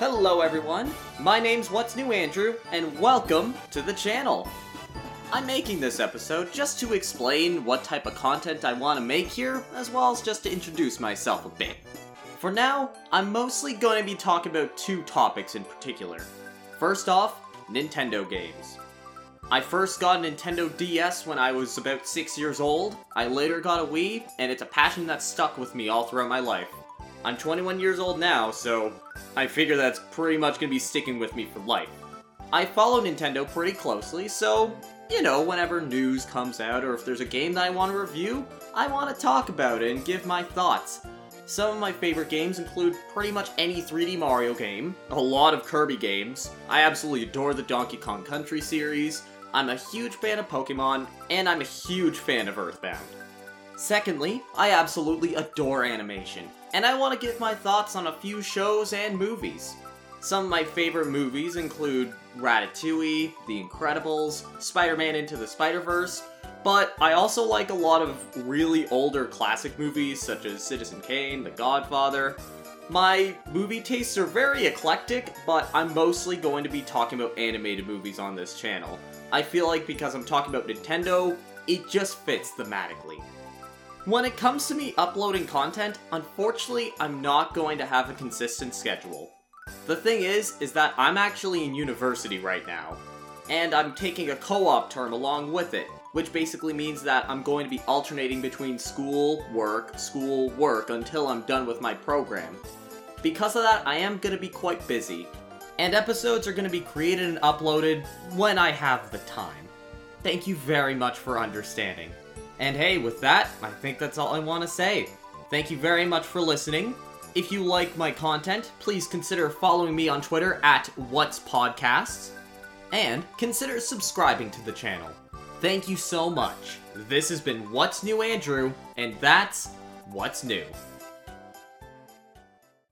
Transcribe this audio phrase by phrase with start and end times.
[0.00, 4.48] Hello everyone, my name's What's New Andrew, and welcome to the channel.
[5.30, 9.26] I'm making this episode just to explain what type of content I want to make
[9.26, 11.76] here, as well as just to introduce myself a bit.
[12.38, 16.20] For now, I'm mostly going to be talking about two topics in particular.
[16.78, 17.38] First off,
[17.70, 18.78] Nintendo games.
[19.50, 23.60] I first got a Nintendo DS when I was about 6 years old, I later
[23.60, 26.70] got a Wii, and it's a passion that stuck with me all throughout my life.
[27.24, 28.92] I'm 21 years old now, so
[29.36, 31.90] I figure that's pretty much gonna be sticking with me for life.
[32.52, 34.74] I follow Nintendo pretty closely, so,
[35.10, 37.98] you know, whenever news comes out or if there's a game that I want to
[37.98, 41.00] review, I want to talk about it and give my thoughts.
[41.46, 45.64] Some of my favorite games include pretty much any 3D Mario game, a lot of
[45.64, 50.48] Kirby games, I absolutely adore the Donkey Kong Country series, I'm a huge fan of
[50.48, 53.04] Pokemon, and I'm a huge fan of Earthbound.
[53.80, 58.42] Secondly, I absolutely adore animation, and I want to give my thoughts on a few
[58.42, 59.74] shows and movies.
[60.20, 66.22] Some of my favorite movies include Ratatouille, The Incredibles, Spider Man Into the Spider Verse,
[66.62, 71.42] but I also like a lot of really older classic movies such as Citizen Kane,
[71.42, 72.36] The Godfather.
[72.90, 77.86] My movie tastes are very eclectic, but I'm mostly going to be talking about animated
[77.86, 78.98] movies on this channel.
[79.32, 81.34] I feel like because I'm talking about Nintendo,
[81.66, 83.22] it just fits thematically.
[84.06, 88.74] When it comes to me uploading content, unfortunately, I'm not going to have a consistent
[88.74, 89.30] schedule.
[89.86, 92.96] The thing is, is that I'm actually in university right now,
[93.50, 97.66] and I'm taking a co-op term along with it, which basically means that I'm going
[97.66, 102.56] to be alternating between school, work, school, work until I'm done with my program.
[103.22, 105.26] Because of that, I am going to be quite busy,
[105.78, 109.68] and episodes are going to be created and uploaded when I have the time.
[110.22, 112.10] Thank you very much for understanding.
[112.60, 115.08] And hey, with that, I think that's all I want to say.
[115.48, 116.94] Thank you very much for listening.
[117.34, 122.30] If you like my content, please consider following me on Twitter at What's Podcasts,
[122.92, 125.08] and consider subscribing to the channel.
[125.60, 126.78] Thank you so much.
[126.94, 129.68] This has been What's New Andrew, and that's
[130.06, 130.64] What's New.